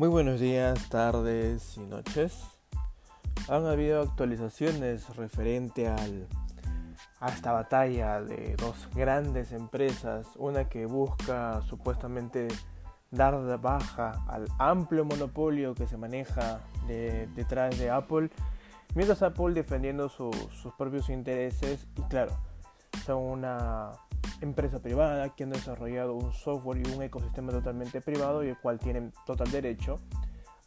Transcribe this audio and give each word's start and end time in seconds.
Muy 0.00 0.08
buenos 0.08 0.38
días, 0.38 0.88
tardes 0.90 1.76
y 1.76 1.80
noches. 1.80 2.44
Han 3.48 3.66
habido 3.66 4.00
actualizaciones 4.00 5.16
referente 5.16 5.88
al, 5.88 6.28
a 7.18 7.30
esta 7.30 7.50
batalla 7.50 8.22
de 8.22 8.54
dos 8.54 8.88
grandes 8.94 9.50
empresas, 9.50 10.28
una 10.36 10.68
que 10.68 10.86
busca 10.86 11.62
supuestamente 11.62 12.46
dar 13.10 13.60
baja 13.60 14.22
al 14.28 14.46
amplio 14.60 15.04
monopolio 15.04 15.74
que 15.74 15.88
se 15.88 15.96
maneja 15.96 16.60
detrás 17.34 17.76
de 17.76 17.90
Apple, 17.90 18.30
mientras 18.94 19.20
Apple 19.22 19.52
defendiendo 19.52 20.08
sus 20.08 20.72
propios 20.78 21.08
intereses 21.08 21.88
y 21.96 22.02
claro, 22.02 22.38
son 23.04 23.20
una 23.20 23.90
empresa 24.40 24.80
privada 24.80 25.30
que 25.30 25.44
han 25.44 25.50
desarrollado 25.50 26.14
un 26.14 26.32
software 26.32 26.86
y 26.86 26.90
un 26.94 27.02
ecosistema 27.02 27.52
totalmente 27.52 28.00
privado 28.00 28.44
y 28.44 28.48
el 28.48 28.58
cual 28.58 28.78
tienen 28.78 29.12
total 29.26 29.50
derecho, 29.50 29.98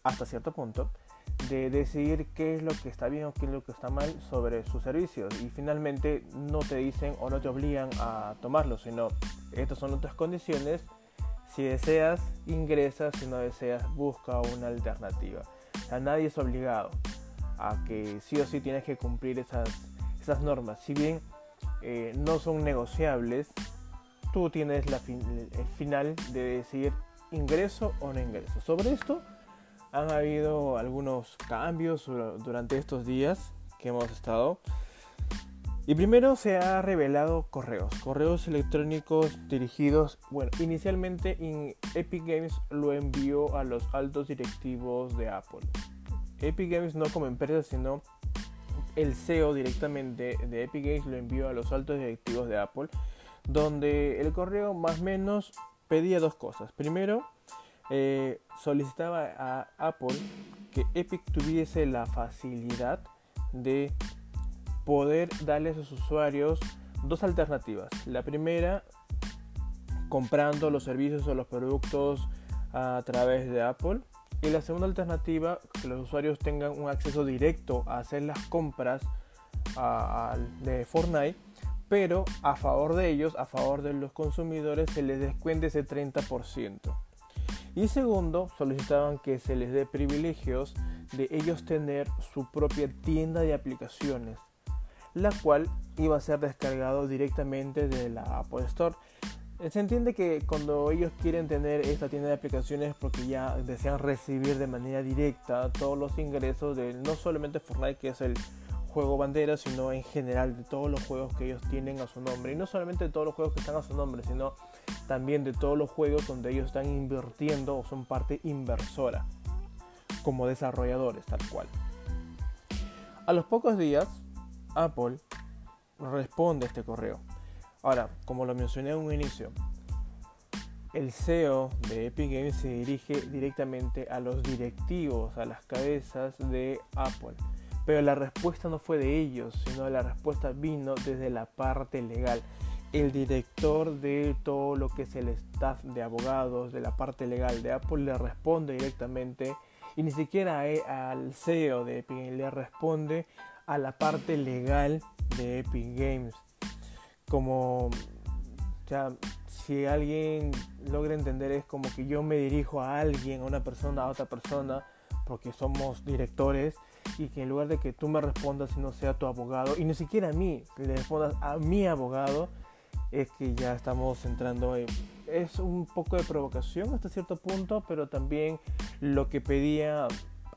hasta 0.03 0.25
cierto 0.25 0.51
punto, 0.51 0.91
de 1.49 1.69
decidir 1.69 2.27
qué 2.33 2.55
es 2.55 2.63
lo 2.63 2.71
que 2.71 2.89
está 2.89 3.09
bien 3.09 3.25
o 3.25 3.33
qué 3.33 3.45
es 3.45 3.51
lo 3.51 3.63
que 3.63 3.71
está 3.71 3.89
mal 3.89 4.13
sobre 4.29 4.63
sus 4.65 4.83
servicios. 4.83 5.33
Y 5.41 5.49
finalmente 5.49 6.23
no 6.33 6.59
te 6.59 6.75
dicen 6.77 7.15
o 7.19 7.29
no 7.29 7.41
te 7.41 7.47
obligan 7.47 7.89
a 7.99 8.35
tomarlo, 8.41 8.77
sino 8.77 9.07
estas 9.51 9.77
son 9.77 9.93
otras 9.93 10.13
condiciones. 10.13 10.85
Si 11.47 11.63
deseas, 11.63 12.21
ingresas, 12.45 13.13
si 13.19 13.27
no 13.27 13.37
deseas, 13.37 13.83
busca 13.95 14.39
una 14.39 14.67
alternativa. 14.67 15.41
A 15.89 15.99
nadie 15.99 16.27
es 16.27 16.37
obligado 16.37 16.89
a 17.57 17.83
que 17.85 18.21
sí 18.21 18.39
o 18.39 18.45
sí 18.45 18.61
tienes 18.61 18.83
que 18.83 18.97
cumplir 18.97 19.39
esas, 19.39 19.69
esas 20.21 20.41
normas. 20.41 20.79
Si 20.81 20.93
bien 20.93 21.21
eh, 21.81 22.13
no 22.17 22.39
son 22.39 22.63
negociables, 22.63 23.49
tú 24.33 24.49
tienes 24.49 24.89
la 24.89 24.97
el 25.07 25.65
final 25.77 26.15
de 26.31 26.41
decir 26.41 26.93
ingreso 27.31 27.93
o 27.99 28.13
no 28.13 28.19
ingreso. 28.19 28.59
Sobre 28.61 28.91
esto 28.91 29.21
han 29.91 30.11
habido 30.11 30.77
algunos 30.77 31.37
cambios 31.49 32.05
durante 32.05 32.77
estos 32.77 33.05
días 33.05 33.53
que 33.79 33.89
hemos 33.89 34.09
estado. 34.11 34.59
Y 35.87 35.95
primero 35.95 36.35
se 36.35 36.57
ha 36.57 36.81
revelado 36.81 37.47
correos, 37.49 37.89
correos 38.03 38.47
electrónicos 38.47 39.37
dirigidos, 39.49 40.19
bueno, 40.29 40.51
inicialmente 40.59 41.37
en 41.39 41.75
Epic 41.95 42.23
Games 42.23 42.53
lo 42.69 42.93
envió 42.93 43.57
a 43.57 43.63
los 43.63 43.83
altos 43.93 44.27
directivos 44.27 45.17
de 45.17 45.29
Apple. 45.29 45.67
Epic 46.39 46.71
Games 46.71 46.95
no 46.95 47.05
como 47.11 47.25
empresa, 47.25 47.63
sino 47.63 48.03
el 48.95 49.15
CEO 49.15 49.53
directamente 49.53 50.37
de 50.47 50.63
Epic 50.63 50.85
Games 50.85 51.05
lo 51.05 51.17
envió 51.17 51.49
a 51.49 51.53
los 51.53 51.71
altos 51.71 51.97
directivos 51.97 52.47
de 52.47 52.57
Apple, 52.57 52.89
donde 53.47 54.21
el 54.21 54.31
correo 54.33 54.73
más 54.73 54.99
o 54.99 55.03
menos 55.03 55.51
pedía 55.87 56.19
dos 56.19 56.35
cosas. 56.35 56.71
Primero, 56.71 57.23
eh, 57.89 58.41
solicitaba 58.61 59.33
a 59.37 59.67
Apple 59.77 60.15
que 60.71 60.85
Epic 60.93 61.23
tuviese 61.31 61.85
la 61.85 62.05
facilidad 62.05 63.01
de 63.51 63.91
poder 64.85 65.29
darle 65.43 65.71
a 65.71 65.73
sus 65.73 65.91
usuarios 65.91 66.59
dos 67.03 67.23
alternativas. 67.23 67.89
La 68.05 68.23
primera, 68.23 68.83
comprando 70.09 70.69
los 70.69 70.83
servicios 70.83 71.27
o 71.27 71.35
los 71.35 71.47
productos 71.47 72.29
a 72.73 73.01
través 73.05 73.49
de 73.49 73.61
Apple 73.61 74.01
y 74.41 74.49
la 74.49 74.61
segunda 74.61 74.87
alternativa, 74.87 75.59
que 75.81 75.87
los 75.87 76.01
usuarios 76.01 76.39
tengan 76.39 76.71
un 76.71 76.89
acceso 76.89 77.25
directo 77.25 77.83
a 77.87 77.99
hacer 77.99 78.23
las 78.23 78.39
compras 78.47 79.01
de 80.61 80.85
Fortnite, 80.85 81.37
pero 81.87 82.25
a 82.41 82.55
favor 82.55 82.95
de 82.95 83.09
ellos, 83.09 83.35
a 83.37 83.45
favor 83.45 83.81
de 83.81 83.93
los 83.93 84.11
consumidores, 84.13 84.89
se 84.91 85.01
les 85.03 85.19
descuente 85.19 85.67
ese 85.67 85.85
30%. 85.85 86.79
Y 87.75 87.87
segundo, 87.87 88.49
solicitaban 88.57 89.17
que 89.19 89.39
se 89.39 89.55
les 89.55 89.71
dé 89.71 89.85
privilegios 89.85 90.73
de 91.13 91.27
ellos 91.31 91.65
tener 91.65 92.07
su 92.33 92.49
propia 92.49 92.89
tienda 93.01 93.41
de 93.41 93.53
aplicaciones, 93.53 94.37
la 95.13 95.31
cual 95.43 95.69
iba 95.97 96.17
a 96.17 96.21
ser 96.21 96.39
descargado 96.39 97.07
directamente 97.07 97.87
de 97.87 98.09
la 98.09 98.23
Apple 98.39 98.65
Store. 98.65 98.95
Se 99.69 99.79
entiende 99.79 100.15
que 100.15 100.41
cuando 100.47 100.89
ellos 100.89 101.11
quieren 101.21 101.47
tener 101.47 101.81
esta 101.81 102.09
tienda 102.09 102.29
de 102.29 102.33
aplicaciones 102.33 102.95
porque 102.95 103.27
ya 103.27 103.57
desean 103.57 103.99
recibir 103.99 104.57
de 104.57 104.65
manera 104.65 105.03
directa 105.03 105.71
todos 105.71 105.95
los 105.95 106.17
ingresos 106.17 106.75
de 106.75 106.95
no 106.95 107.13
solamente 107.13 107.59
Fortnite 107.59 107.99
que 107.99 108.07
es 108.07 108.21
el 108.21 108.33
juego 108.87 109.17
bandera, 109.17 109.57
sino 109.57 109.91
en 109.91 110.03
general 110.03 110.57
de 110.57 110.63
todos 110.63 110.89
los 110.89 111.05
juegos 111.05 111.35
que 111.35 111.45
ellos 111.45 111.61
tienen 111.69 111.99
a 111.99 112.07
su 112.07 112.21
nombre. 112.21 112.53
Y 112.53 112.55
no 112.55 112.65
solamente 112.65 113.03
de 113.03 113.11
todos 113.11 113.27
los 113.27 113.35
juegos 113.35 113.53
que 113.53 113.59
están 113.59 113.75
a 113.75 113.83
su 113.83 113.93
nombre, 113.95 114.23
sino 114.23 114.55
también 115.07 115.43
de 115.43 115.53
todos 115.53 115.77
los 115.77 115.91
juegos 115.91 116.25
donde 116.25 116.51
ellos 116.51 116.65
están 116.65 116.87
invirtiendo 116.87 117.77
o 117.77 117.85
son 117.85 118.05
parte 118.05 118.39
inversora, 118.43 119.27
como 120.23 120.47
desarrolladores 120.47 121.23
tal 121.25 121.39
cual. 121.49 121.67
A 123.27 123.31
los 123.31 123.45
pocos 123.45 123.77
días, 123.77 124.07
Apple 124.73 125.19
responde 125.99 126.65
a 126.65 126.67
este 126.67 126.83
correo 126.83 127.19
Ahora, 127.83 128.09
como 128.25 128.45
lo 128.45 128.53
mencioné 128.53 128.91
en 128.91 128.97
un 128.97 129.11
inicio, 129.11 129.51
el 130.93 131.11
CEO 131.11 131.69
de 131.87 132.07
Epic 132.07 132.31
Games 132.31 132.55
se 132.55 132.67
dirige 132.67 133.21
directamente 133.21 134.07
a 134.09 134.19
los 134.19 134.43
directivos, 134.43 135.35
a 135.37 135.45
las 135.45 135.65
cabezas 135.65 136.37
de 136.37 136.79
Apple. 136.95 137.35
Pero 137.85 138.01
la 138.01 138.13
respuesta 138.13 138.69
no 138.69 138.77
fue 138.77 138.99
de 138.99 139.19
ellos, 139.19 139.63
sino 139.65 139.89
la 139.89 140.03
respuesta 140.03 140.51
vino 140.51 140.93
desde 140.93 141.29
la 141.29 141.45
parte 141.45 142.01
legal. 142.01 142.43
El 142.93 143.11
director 143.11 143.99
de 143.99 144.35
todo 144.43 144.75
lo 144.75 144.89
que 144.89 145.03
es 145.03 145.15
el 145.15 145.29
staff 145.29 145.81
de 145.83 146.03
abogados 146.03 146.73
de 146.73 146.81
la 146.81 146.95
parte 146.95 147.25
legal 147.25 147.63
de 147.63 147.71
Apple 147.71 148.03
le 148.03 148.17
responde 148.17 148.73
directamente 148.73 149.55
y 149.95 150.03
ni 150.03 150.11
siquiera 150.11 150.63
al 150.87 151.33
CEO 151.33 151.85
de 151.85 151.99
Epic 151.99 152.17
Games 152.17 152.33
le 152.33 152.51
responde 152.51 153.25
a 153.65 153.77
la 153.77 153.97
parte 153.97 154.37
legal 154.37 155.01
de 155.37 155.59
Epic 155.59 155.97
Games 155.97 156.35
como, 157.31 157.85
o 157.85 157.91
sea, 158.89 159.07
si 159.47 159.85
alguien 159.85 160.51
logra 160.91 161.13
entender 161.13 161.53
es 161.53 161.63
como 161.63 161.89
que 161.95 162.05
yo 162.05 162.21
me 162.23 162.35
dirijo 162.35 162.81
a 162.81 162.99
alguien, 162.99 163.39
a 163.41 163.45
una 163.45 163.63
persona, 163.63 164.03
a 164.03 164.07
otra 164.07 164.25
persona, 164.25 164.85
porque 165.25 165.53
somos 165.53 166.03
directores, 166.03 166.75
y 167.17 167.29
que 167.29 167.43
en 167.43 167.49
lugar 167.49 167.69
de 167.69 167.77
que 167.79 167.93
tú 167.93 168.09
me 168.09 168.19
respondas 168.19 168.71
y 168.75 168.81
no 168.81 168.91
sea 168.91 169.13
tu 169.13 169.27
abogado, 169.27 169.77
y 169.77 169.85
ni 169.85 169.93
siquiera 169.93 170.29
a 170.29 170.33
mí, 170.33 170.65
le 170.75 170.93
respondas 170.97 171.33
a 171.39 171.57
mi 171.57 171.87
abogado, 171.87 172.49
es 173.11 173.31
que 173.39 173.55
ya 173.55 173.73
estamos 173.75 174.25
entrando 174.25 174.75
en... 174.75 174.87
Es 175.25 175.57
un 175.57 175.85
poco 175.85 176.17
de 176.17 176.23
provocación 176.23 176.93
hasta 176.93 177.07
cierto 177.07 177.37
punto, 177.37 177.81
pero 177.87 178.09
también 178.09 178.59
lo 178.99 179.29
que 179.29 179.39
pedía 179.39 180.09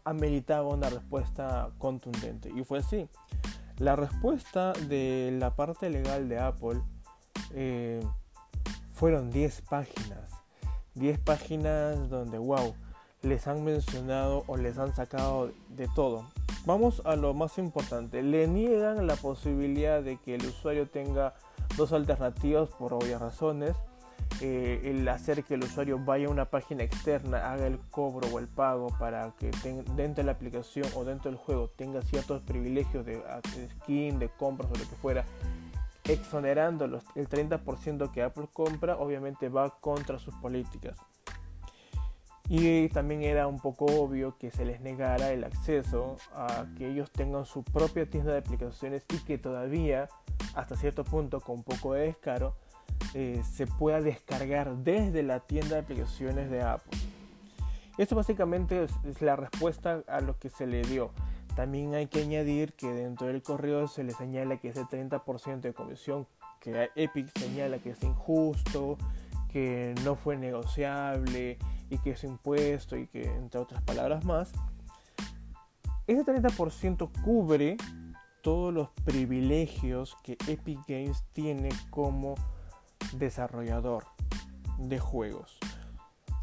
ameritaba 0.02 0.68
una 0.68 0.90
respuesta 0.90 1.70
contundente. 1.78 2.50
Y 2.50 2.64
fue 2.64 2.80
así. 2.80 3.08
La 3.78 3.96
respuesta 3.96 4.72
de 4.72 5.36
la 5.38 5.56
parte 5.56 5.90
legal 5.90 6.28
de 6.28 6.38
Apple 6.38 6.80
eh, 7.52 8.00
fueron 8.92 9.30
10 9.30 9.62
páginas. 9.62 10.30
10 10.94 11.18
páginas 11.18 12.08
donde, 12.08 12.38
wow, 12.38 12.74
les 13.22 13.48
han 13.48 13.64
mencionado 13.64 14.44
o 14.46 14.56
les 14.56 14.78
han 14.78 14.94
sacado 14.94 15.50
de 15.70 15.88
todo. 15.94 16.24
Vamos 16.66 17.02
a 17.04 17.16
lo 17.16 17.34
más 17.34 17.58
importante. 17.58 18.22
Le 18.22 18.46
niegan 18.46 19.06
la 19.06 19.16
posibilidad 19.16 20.02
de 20.02 20.18
que 20.18 20.36
el 20.36 20.46
usuario 20.46 20.88
tenga 20.88 21.34
dos 21.76 21.92
alternativas 21.92 22.68
por 22.70 22.94
obvias 22.94 23.20
razones 23.20 23.74
eh, 24.40 24.80
el 24.84 25.08
hacer 25.08 25.44
que 25.44 25.54
el 25.54 25.64
usuario 25.64 25.98
vaya 25.98 26.26
a 26.26 26.30
una 26.30 26.46
página 26.46 26.82
externa, 26.82 27.52
haga 27.52 27.66
el 27.66 27.78
cobro 27.90 28.28
o 28.28 28.38
el 28.38 28.48
pago 28.48 28.88
para 28.98 29.32
que 29.38 29.50
dentro 29.96 30.22
de 30.22 30.24
la 30.24 30.32
aplicación 30.32 30.86
o 30.94 31.04
dentro 31.04 31.30
del 31.30 31.38
juego 31.38 31.68
tenga 31.68 32.02
ciertos 32.02 32.42
privilegios 32.42 33.06
de, 33.06 33.22
skin, 33.82 34.18
de 34.18 34.28
compras 34.28 34.70
o 34.70 34.74
lo 34.74 34.88
que 34.88 34.96
fuera, 34.96 35.24
exonerando 36.04 36.84
el 36.84 37.28
30% 37.28 38.10
que 38.10 38.22
Apple 38.22 38.48
compra, 38.52 38.96
obviamente 38.96 39.48
va 39.48 39.70
contra 39.80 40.18
sus 40.18 40.34
políticas. 40.36 40.98
Y 42.48 42.90
también 42.90 43.22
era 43.22 43.46
un 43.46 43.58
poco 43.58 43.86
obvio 43.86 44.36
que 44.36 44.50
se 44.50 44.66
les 44.66 44.80
negara 44.80 45.32
el 45.32 45.44
acceso 45.44 46.16
a 46.34 46.66
que 46.76 46.90
ellos 46.90 47.10
tengan 47.10 47.46
su 47.46 47.62
propia 47.62 48.04
tienda 48.04 48.32
de 48.32 48.38
aplicaciones 48.38 49.06
y 49.10 49.18
que 49.24 49.38
todavía, 49.38 50.08
hasta 50.54 50.76
cierto 50.76 51.04
punto, 51.04 51.40
con 51.40 51.56
un 51.56 51.62
poco 51.62 51.94
de 51.94 52.02
descaro, 52.02 52.54
eh, 53.14 53.42
se 53.48 53.66
pueda 53.66 54.00
descargar 54.00 54.76
desde 54.78 55.22
la 55.22 55.40
tienda 55.40 55.76
de 55.76 55.82
aplicaciones 55.82 56.50
de 56.50 56.62
Apple. 56.62 56.98
Esto 57.96 58.16
básicamente 58.16 58.84
es, 59.04 59.22
la 59.22 59.36
respuesta 59.36 60.02
a 60.08 60.20
lo 60.20 60.36
que 60.38 60.50
se 60.50 60.66
le 60.66 60.82
dio. 60.82 61.10
También 61.54 61.94
hay 61.94 62.08
que 62.08 62.22
añadir 62.22 62.72
que 62.72 62.88
dentro 62.88 63.28
del 63.28 63.40
correo 63.40 63.86
se 63.86 64.02
le 64.02 64.12
señala 64.12 64.56
que 64.56 64.70
ese 64.70 64.82
30% 64.82 65.60
de 65.60 65.72
comisión 65.72 66.26
que 66.58 66.90
Epic 66.96 67.30
señala 67.38 67.78
que 67.78 67.90
es 67.90 68.02
injusto, 68.02 68.98
que 69.52 69.94
no 70.02 70.16
fue 70.16 70.36
negociable 70.36 71.58
y 71.90 71.98
que 71.98 72.12
es 72.12 72.24
impuesto 72.24 72.96
y 72.96 73.06
que 73.06 73.22
entre 73.22 73.60
otras 73.60 73.80
palabras 73.82 74.24
más. 74.24 74.50
Ese 76.08 76.24
30% 76.24 77.10
cubre 77.22 77.76
todos 78.42 78.74
los 78.74 78.90
privilegios 79.04 80.16
que 80.24 80.36
Epic 80.48 80.80
Games 80.88 81.24
tiene 81.32 81.68
como 81.90 82.34
desarrollador 83.12 84.04
de 84.78 84.98
juegos. 84.98 85.58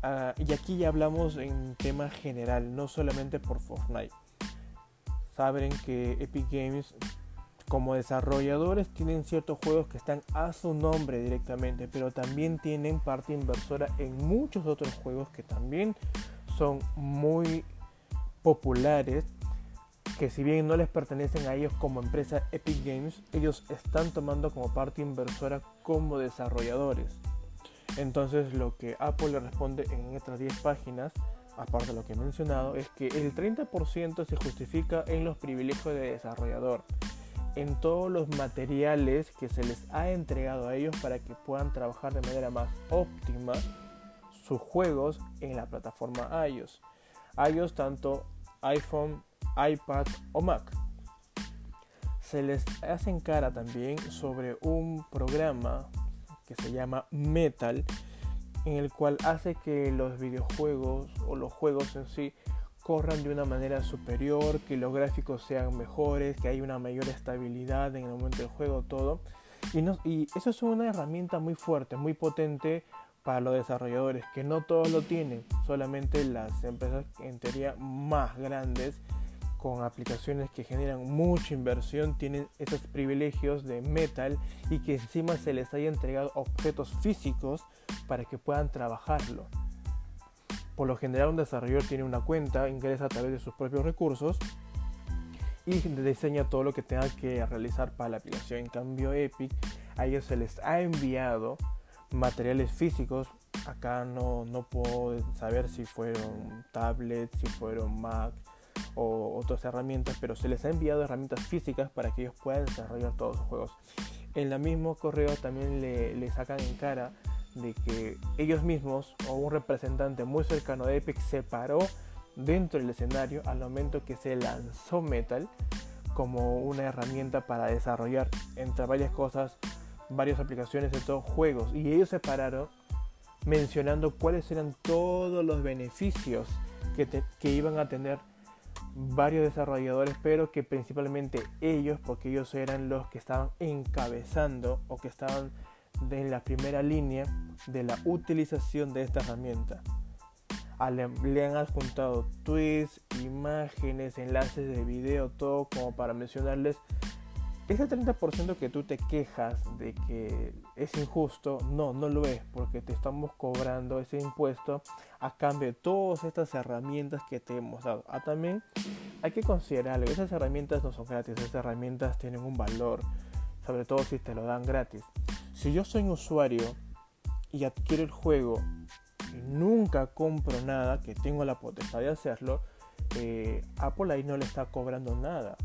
Ah, 0.04 0.34
y 0.38 0.52
aquí 0.54 0.78
ya 0.78 0.88
hablamos 0.88 1.38
en 1.38 1.76
tema 1.76 2.10
general, 2.10 2.76
no 2.76 2.88
solamente 2.88 3.40
por 3.40 3.60
Fortnite. 3.60 4.14
Saben 5.36 5.72
que 5.86 6.14
Epic 6.20 6.48
Games 6.52 6.96
como 7.72 7.96
desarrolladores 7.96 8.90
tienen 8.90 9.24
ciertos 9.24 9.58
juegos 9.64 9.88
que 9.88 9.96
están 9.96 10.22
a 10.34 10.52
su 10.52 10.74
nombre 10.74 11.20
directamente, 11.20 11.88
pero 11.88 12.12
también 12.12 12.60
tienen 12.60 13.00
parte 13.00 13.32
inversora 13.34 13.88
en 13.98 14.18
muchos 14.18 14.66
otros 14.66 14.94
juegos 14.96 15.30
que 15.30 15.42
también 15.42 15.96
son 16.58 16.80
muy 16.98 17.64
populares, 18.44 19.24
que 20.18 20.30
si 20.30 20.44
bien 20.44 20.68
no 20.68 20.78
les 20.78 20.88
pertenecen 20.88 21.48
a 21.48 21.56
ellos 21.56 21.74
como 21.80 22.02
empresa 22.02 22.48
Epic 22.52 22.86
Games, 22.86 23.22
ellos 23.34 23.64
están 23.70 24.12
tomando 24.12 24.52
como 24.52 24.74
parte 24.74 25.02
inversora 25.02 25.62
como 25.84 26.18
desarrolladores. 26.18 27.18
Entonces 27.98 28.54
lo 28.54 28.78
que 28.78 28.96
Apple 29.00 29.30
le 29.30 29.40
responde 29.40 29.86
en 29.92 30.16
estas 30.16 30.40
10 30.40 30.60
páginas, 30.60 31.12
aparte 31.58 31.88
de 31.88 31.94
lo 31.94 32.06
que 32.06 32.14
he 32.14 32.16
mencionado, 32.16 32.76
es 32.76 32.90
que 32.90 33.08
el 33.08 33.36
30% 33.36 34.26
se 34.26 34.36
justifica 34.38 35.04
en 35.08 35.26
los 35.26 35.38
privilegios 35.38 35.94
de 35.94 36.12
desarrollador 36.12 36.84
en 37.56 37.80
todos 37.80 38.10
los 38.12 38.30
materiales 38.38 39.32
que 39.32 39.50
se 39.50 39.64
les 39.64 39.86
ha 39.92 40.10
entregado 40.10 40.68
a 40.68 40.76
ellos 40.76 40.96
para 41.02 41.20
que 41.20 41.36
puedan 41.36 41.74
trabajar 41.74 42.14
de 42.14 42.22
manera 42.22 42.50
más 42.50 42.70
óptima 42.90 43.54
sus 44.44 44.60
juegos 44.60 45.20
en 45.42 45.56
la 45.56 45.66
plataforma 45.66 46.30
iOS. 46.48 46.82
iOS 47.38 47.74
tanto 47.76 48.26
iPhone, 48.62 49.24
iPad 49.56 50.06
o 50.32 50.42
Mac. 50.42 50.72
Se 52.20 52.42
les 52.42 52.64
hace 52.84 53.10
en 53.10 53.20
cara 53.20 53.52
también 53.52 53.98
sobre 53.98 54.58
un 54.62 55.06
programa 55.12 55.90
que 56.48 56.56
se 56.56 56.72
llama 56.72 57.06
Metal, 57.12 57.84
en 58.66 58.78
el 58.78 58.92
cual 58.92 59.18
hace 59.26 59.56
que 59.56 59.92
los 59.92 60.20
videojuegos 60.20 61.08
o 61.28 61.36
los 61.36 61.52
juegos 61.52 61.96
en 61.96 62.08
sí 62.08 62.34
corran 62.82 63.24
de 63.24 63.32
una 63.32 63.46
manera 63.46 63.84
superior, 63.84 64.60
que 64.62 64.78
los 64.78 64.94
gráficos 64.94 65.44
sean 65.44 65.78
mejores, 65.78 66.36
que 66.38 66.48
haya 66.48 66.64
una 66.64 66.80
mayor 66.80 67.08
estabilidad 67.10 67.96
en 67.96 68.06
el 68.06 68.12
momento 68.12 68.38
del 68.38 68.48
juego, 68.48 68.84
todo. 68.84 69.22
Y, 69.74 69.80
y 70.10 70.28
eso 70.36 70.50
es 70.50 70.64
una 70.64 70.90
herramienta 70.90 71.40
muy 71.40 71.56
fuerte, 71.56 71.96
muy 71.96 72.14
potente 72.14 72.84
para 73.24 73.40
los 73.40 73.54
desarrolladores, 73.54 74.26
que 74.34 74.44
no 74.44 74.62
todos 74.62 74.90
lo 74.90 75.02
tienen, 75.04 75.46
solamente 75.68 76.26
las 76.26 76.64
empresas 76.64 77.06
en 77.20 77.40
teoría 77.40 77.76
más 77.78 78.36
grandes 78.38 79.00
con 79.62 79.84
aplicaciones 79.84 80.50
que 80.50 80.64
generan 80.64 81.04
mucha 81.04 81.54
inversión 81.54 82.18
tienen 82.18 82.48
esos 82.58 82.82
privilegios 82.82 83.64
de 83.64 83.82
metal 83.82 84.40
y 84.72 84.80
que 84.80 84.96
encima 84.96 85.38
se 85.38 85.54
les 85.54 85.72
haya 85.74 85.88
entregado 85.88 86.32
objetos 86.34 86.92
físicos 87.02 87.64
para 88.08 88.26
que 88.26 88.40
puedan 88.40 88.72
trabajarlo. 88.72 89.48
Por 90.76 90.88
lo 90.88 90.98
general 90.98 91.30
un 91.30 91.36
desarrollador 91.36 91.84
tiene 91.84 92.04
una 92.04 92.22
cuenta, 92.22 92.70
ingresa 92.70 93.06
a 93.06 93.10
través 93.10 93.32
de 93.32 93.40
sus 93.40 93.54
propios 93.54 93.84
recursos 93.84 94.40
y 95.68 95.74
diseña 95.74 96.50
todo 96.50 96.64
lo 96.64 96.74
que 96.74 96.82
tenga 96.82 97.08
que 97.10 97.46
realizar 97.46 97.92
para 97.92 98.10
la 98.10 98.18
aplicación. 98.18 98.62
En 98.62 98.68
cambio 98.68 99.14
Epic 99.14 99.54
a 99.96 100.08
ellos 100.08 100.26
se 100.26 100.38
les 100.38 100.58
ha 100.64 100.82
enviado 100.82 101.58
materiales 102.10 102.72
físicos. 102.72 103.28
Acá 103.68 104.06
no, 104.06 104.44
no 104.46 104.64
puedo 104.64 105.20
saber 105.36 105.70
si 105.70 105.86
fueron 105.86 106.66
tablets, 106.72 107.40
si 107.40 107.46
fueron 107.46 108.02
Mac 108.02 108.34
o 108.96 109.38
otras 109.38 109.64
herramientas, 109.66 110.18
pero 110.20 110.36
se 110.36 110.48
les 110.48 110.66
ha 110.66 110.70
enviado 110.70 111.04
herramientas 111.04 111.42
físicas 111.42 111.90
para 111.90 112.14
que 112.14 112.24
ellos 112.24 112.36
puedan 112.44 112.66
desarrollar 112.66 113.16
todos 113.18 113.38
los 113.38 113.46
juegos. 113.48 113.72
En 114.36 114.52
el 114.52 114.60
mismo 114.60 114.96
correo 114.96 115.34
también 115.36 115.82
le, 115.82 116.32
sacan 116.32 116.60
en 116.60 116.76
cara 116.76 117.12
de 117.56 117.74
que 117.74 118.18
ellos 118.38 118.64
mismos 118.64 119.14
o 119.28 119.34
un 119.34 119.52
representante 119.52 120.24
muy 120.24 120.44
cercano 120.44 120.86
de 120.86 120.98
Epic 120.98 121.20
se 121.20 121.44
paró 121.44 121.80
dentro 122.36 122.80
del 122.80 122.90
escenario 122.90 123.42
al 123.46 123.60
momento 123.60 124.06
que 124.06 124.16
se 124.16 124.38
lanzó 124.38 125.02
Metal 125.02 125.50
como 126.14 126.60
una 126.60 126.84
herramienta 126.84 127.46
para 127.46 127.66
desarrollar 127.66 128.30
entre 128.56 128.86
varias 128.86 129.12
cosas 129.12 129.58
varias 130.08 130.40
aplicaciones 130.40 130.92
de 130.92 131.00
todos 131.02 131.26
juegos 131.26 131.74
y 131.74 131.92
ellos 131.92 132.08
se 132.08 132.20
pararon 132.20 132.70
mencionando 133.46 134.12
cuáles 134.12 134.50
eran 134.52 134.74
todos 134.82 135.44
los 135.44 135.62
beneficios 135.62 136.48
que 137.40 137.52
iban 137.52 137.80
a 137.80 137.90
tener 137.90 138.20
varios 138.96 139.44
desarrolladores 139.44 140.16
pero 140.22 140.52
que 140.52 140.64
principalmente 140.64 141.44
ellos 141.62 142.00
porque 142.00 142.30
ellos 142.30 142.54
eran 142.54 142.90
los 142.90 143.08
que 143.08 143.18
estaban 143.18 143.50
encabezando 143.60 144.82
o 144.88 144.98
que 144.98 145.08
estaban 145.08 145.52
en 146.10 146.32
la 146.32 146.44
primera 146.44 146.82
línea 146.82 147.26
de 147.68 147.84
la 147.84 147.98
utilización 148.06 148.94
de 148.94 149.04
esta 149.04 149.20
herramienta. 149.20 149.82
Le 151.24 151.46
han 151.46 151.58
adjuntado 151.58 152.28
tweets, 152.42 153.02
imágenes, 153.22 154.18
enlaces 154.18 154.76
de 154.76 154.84
video, 154.84 155.30
todo 155.30 155.68
como 155.74 155.96
para 155.96 156.14
mencionarles 156.14 156.76
ese 157.72 157.88
30% 157.88 158.58
que 158.58 158.70
tú 158.70 158.84
te 158.84 158.98
quejas 158.98 159.62
de 159.78 159.94
que 159.94 160.54
es 160.76 160.94
injusto, 160.98 161.60
no, 161.72 161.94
no 161.94 162.10
lo 162.10 162.26
es, 162.26 162.42
porque 162.52 162.82
te 162.82 162.92
estamos 162.92 163.34
cobrando 163.36 164.00
ese 164.00 164.20
impuesto 164.20 164.82
a 165.20 165.38
cambio 165.38 165.68
de 165.68 165.74
todas 165.74 166.24
estas 166.24 166.54
herramientas 166.54 167.22
que 167.30 167.40
te 167.40 167.56
hemos 167.56 167.84
dado. 167.84 168.04
Ah, 168.08 168.22
también 168.24 168.62
hay 169.22 169.32
que 169.32 169.42
considerar 169.42 170.04
esas 170.04 170.32
herramientas 170.32 170.84
no 170.84 170.92
son 170.92 171.06
gratis, 171.06 171.36
esas 171.38 171.56
herramientas 171.56 172.18
tienen 172.18 172.42
un 172.42 172.56
valor, 172.58 173.02
sobre 173.66 173.86
todo 173.86 174.04
si 174.04 174.20
te 174.20 174.36
lo 174.36 174.44
dan 174.44 174.64
gratis. 174.64 175.04
Si 175.54 175.72
yo 175.72 175.86
soy 175.86 176.04
un 176.04 176.12
usuario 176.12 176.76
y 177.52 177.64
adquiero 177.64 178.04
el 178.04 178.12
juego 178.12 178.62
y 179.34 179.42
nunca 179.50 180.08
compro 180.08 180.60
nada, 180.62 181.00
que 181.00 181.16
tengo 181.16 181.46
la 181.46 181.60
potestad 181.60 182.00
de 182.00 182.10
hacerlo, 182.10 182.64
eh, 183.18 183.64
Apple 183.78 184.14
ahí 184.14 184.24
no 184.24 184.36
le 184.36 184.46
está 184.46 184.66
cobrando 184.66 185.16
nada 185.16 185.56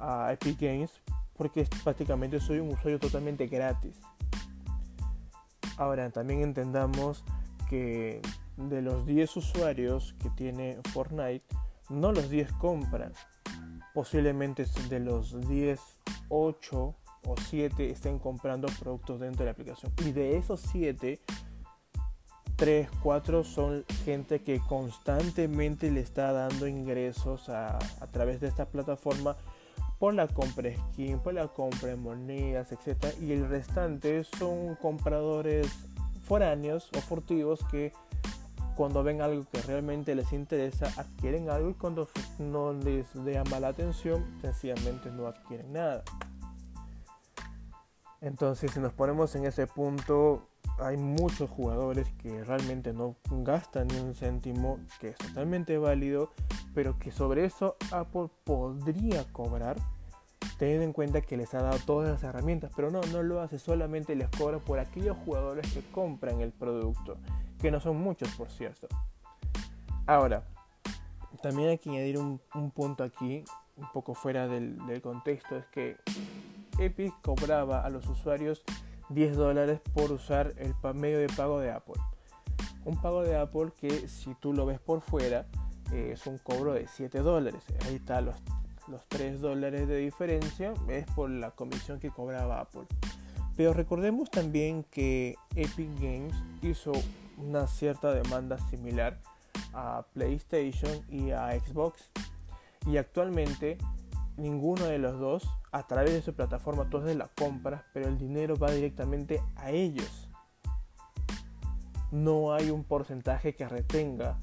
a 0.00 0.32
Epic 0.32 0.60
Games 0.60 0.90
porque 1.40 1.66
prácticamente 1.82 2.38
soy 2.38 2.58
un 2.58 2.68
usuario 2.68 2.98
totalmente 2.98 3.46
gratis. 3.46 3.98
Ahora 5.78 6.10
también 6.10 6.42
entendamos 6.42 7.24
que 7.68 8.20
de 8.58 8.82
los 8.82 9.06
10 9.06 9.36
usuarios 9.38 10.14
que 10.20 10.28
tiene 10.28 10.78
Fortnite, 10.92 11.44
no 11.88 12.12
los 12.12 12.28
10 12.28 12.52
compran. 12.52 13.14
Posiblemente 13.94 14.66
de 14.90 15.00
los 15.00 15.48
10, 15.48 15.80
8 16.28 16.94
o 17.26 17.34
7 17.48 17.90
estén 17.90 18.18
comprando 18.18 18.68
productos 18.78 19.20
dentro 19.20 19.38
de 19.38 19.44
la 19.46 19.52
aplicación. 19.52 19.92
Y 20.04 20.12
de 20.12 20.36
esos 20.36 20.60
7, 20.60 21.20
3, 22.56 22.88
4 23.02 23.44
son 23.44 23.84
gente 24.04 24.42
que 24.42 24.60
constantemente 24.60 25.90
le 25.90 26.00
está 26.00 26.32
dando 26.32 26.66
ingresos 26.66 27.48
a, 27.48 27.78
a 27.78 28.06
través 28.08 28.40
de 28.40 28.48
esta 28.48 28.66
plataforma 28.66 29.38
por 30.00 30.14
la 30.14 30.26
compra 30.26 30.70
skin, 30.74 31.18
por 31.20 31.34
la 31.34 31.46
compra 31.48 31.90
de 31.90 31.96
monedas, 31.96 32.72
etc. 32.72 33.14
Y 33.20 33.32
el 33.32 33.48
restante 33.48 34.24
son 34.24 34.74
compradores 34.76 35.68
foráneos 36.24 36.90
o 36.96 37.00
furtivos 37.02 37.60
que 37.70 37.92
cuando 38.76 39.02
ven 39.02 39.20
algo 39.20 39.44
que 39.52 39.60
realmente 39.60 40.14
les 40.14 40.32
interesa, 40.32 40.86
adquieren 40.96 41.50
algo 41.50 41.68
y 41.68 41.74
cuando 41.74 42.08
no 42.38 42.72
les 42.72 43.12
llama 43.12 43.60
la 43.60 43.68
atención, 43.68 44.24
sencillamente 44.40 45.10
no 45.10 45.26
adquieren 45.26 45.74
nada. 45.74 46.02
Entonces, 48.22 48.70
si 48.70 48.80
nos 48.80 48.94
ponemos 48.94 49.34
en 49.34 49.44
ese 49.44 49.66
punto, 49.66 50.48
hay 50.82 50.96
muchos 50.96 51.50
jugadores 51.50 52.08
que 52.22 52.44
realmente 52.44 52.92
no 52.92 53.16
gastan 53.30 53.88
ni 53.88 53.98
un 53.98 54.14
céntimo, 54.14 54.78
que 55.00 55.08
es 55.08 55.16
totalmente 55.16 55.78
válido, 55.78 56.30
pero 56.74 56.98
que 56.98 57.10
sobre 57.10 57.44
eso 57.44 57.76
Apple 57.90 58.28
podría 58.44 59.24
cobrar, 59.32 59.76
teniendo 60.58 60.84
en 60.84 60.92
cuenta 60.92 61.20
que 61.20 61.36
les 61.36 61.54
ha 61.54 61.62
dado 61.62 61.78
todas 61.84 62.10
las 62.10 62.22
herramientas, 62.22 62.70
pero 62.74 62.90
no, 62.90 63.00
no 63.12 63.22
lo 63.22 63.40
hace, 63.40 63.58
solamente 63.58 64.14
les 64.14 64.28
cobra 64.28 64.58
por 64.58 64.78
aquellos 64.78 65.16
jugadores 65.24 65.72
que 65.72 65.82
compran 65.90 66.40
el 66.40 66.52
producto, 66.52 67.18
que 67.60 67.70
no 67.70 67.80
son 67.80 67.96
muchos, 67.98 68.28
por 68.36 68.50
cierto. 68.50 68.88
Ahora, 70.06 70.44
también 71.42 71.70
hay 71.70 71.78
que 71.78 71.90
añadir 71.90 72.18
un, 72.18 72.40
punto 72.74 73.04
aquí, 73.04 73.44
un 73.76 73.90
poco 73.92 74.14
fuera 74.14 74.48
del, 74.48 74.84
del 74.86 75.00
contexto, 75.00 75.56
es 75.56 75.66
que 75.66 75.96
Epic 76.78 77.14
cobraba 77.22 77.84
a 77.84 77.90
los 77.90 78.06
usuarios 78.08 78.62
10 79.10 79.36
dólares 79.36 79.80
por 79.92 80.12
usar 80.12 80.54
el 80.58 80.74
medio 80.94 81.18
de 81.18 81.28
pago 81.28 81.60
de 81.60 81.70
Apple. 81.70 82.00
Un 82.84 83.00
pago 83.00 83.22
de 83.22 83.36
Apple 83.36 83.72
que 83.78 84.08
si 84.08 84.34
tú 84.34 84.52
lo 84.52 84.66
ves 84.66 84.80
por 84.80 85.00
fuera 85.00 85.46
eh, 85.92 86.12
es 86.14 86.26
un 86.26 86.38
cobro 86.38 86.74
de 86.74 86.86
7 86.86 87.18
dólares. 87.18 87.62
Ahí 87.86 87.96
está 87.96 88.20
los, 88.20 88.36
los 88.88 89.04
3 89.08 89.40
dólares 89.40 89.88
de 89.88 89.96
diferencia, 89.96 90.72
es 90.88 91.06
por 91.06 91.28
la 91.28 91.50
comisión 91.50 91.98
que 91.98 92.10
cobraba 92.10 92.60
Apple. 92.60 92.86
Pero 93.56 93.74
recordemos 93.74 94.30
también 94.30 94.84
que 94.84 95.36
Epic 95.54 95.90
Games 96.00 96.34
hizo 96.62 96.92
una 97.36 97.66
cierta 97.66 98.12
demanda 98.12 98.58
similar 98.70 99.18
a 99.72 100.06
PlayStation 100.14 101.04
y 101.08 101.32
a 101.32 101.58
Xbox. 101.60 102.10
Y 102.86 102.96
actualmente 102.96 103.76
ninguno 104.40 104.84
de 104.86 104.98
los 104.98 105.18
dos 105.18 105.48
a 105.72 105.86
través 105.86 106.12
de 106.12 106.22
su 106.22 106.34
plataforma 106.34 106.88
tú 106.88 106.98
haces 106.98 107.16
la 107.16 107.28
compra, 107.28 107.86
pero 107.92 108.08
el 108.08 108.18
dinero 108.18 108.56
va 108.56 108.70
directamente 108.70 109.42
a 109.56 109.70
ellos. 109.70 110.28
no 112.10 112.52
hay 112.52 112.70
un 112.70 112.82
porcentaje 112.82 113.54
que 113.54 113.68
retenga 113.68 114.36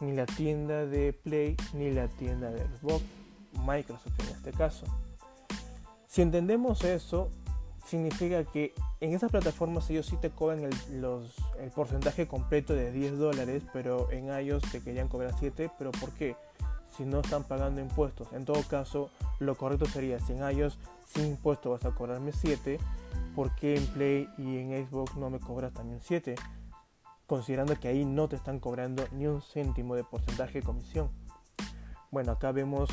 ni 0.00 0.12
la 0.12 0.24
tienda 0.26 0.86
de 0.86 1.12
Play 1.12 1.56
ni 1.72 1.90
la 1.90 2.06
tienda 2.06 2.50
de 2.50 2.60
Xbox, 2.60 3.02
Microsoft 3.66 4.20
en 4.20 4.36
este 4.36 4.52
caso. 4.52 4.86
Si 6.06 6.22
entendemos 6.22 6.84
eso, 6.84 7.30
significa 7.86 8.44
que 8.44 8.72
en 9.00 9.14
esas 9.14 9.30
plataformas 9.30 9.88
ellos 9.90 10.06
sí 10.06 10.16
te 10.16 10.30
cobran 10.30 10.60
el, 10.60 10.74
el 11.58 11.70
porcentaje 11.70 12.28
completo 12.28 12.74
de 12.74 12.92
10 12.92 13.18
dólares, 13.18 13.64
pero 13.72 14.10
en 14.12 14.28
iOS 14.28 14.62
te 14.70 14.80
querían 14.80 15.08
cobrar 15.08 15.34
7, 15.38 15.70
pero 15.78 15.90
¿por 15.90 16.12
qué? 16.12 16.36
Si 16.98 17.04
no 17.04 17.20
están 17.20 17.44
pagando 17.44 17.80
impuestos. 17.80 18.32
En 18.32 18.44
todo 18.44 18.60
caso, 18.64 19.08
lo 19.38 19.54
correcto 19.54 19.86
sería, 19.86 20.18
si 20.18 20.32
en 20.32 20.40
iOS 20.50 20.80
sin 21.06 21.26
impuestos 21.26 21.70
vas 21.70 21.84
a 21.90 21.94
cobrarme 21.94 22.32
7, 22.32 22.80
¿por 23.36 23.54
qué 23.54 23.76
en 23.76 23.86
Play 23.86 24.28
y 24.36 24.58
en 24.58 24.84
Xbox 24.84 25.16
no 25.16 25.30
me 25.30 25.38
cobras 25.38 25.72
también 25.72 26.00
7? 26.02 26.34
Considerando 27.28 27.78
que 27.78 27.86
ahí 27.86 28.04
no 28.04 28.28
te 28.28 28.34
están 28.34 28.58
cobrando 28.58 29.06
ni 29.12 29.28
un 29.28 29.40
céntimo 29.40 29.94
de 29.94 30.02
porcentaje 30.02 30.58
de 30.58 30.64
comisión. 30.64 31.08
Bueno, 32.10 32.32
acá 32.32 32.50
vemos 32.50 32.90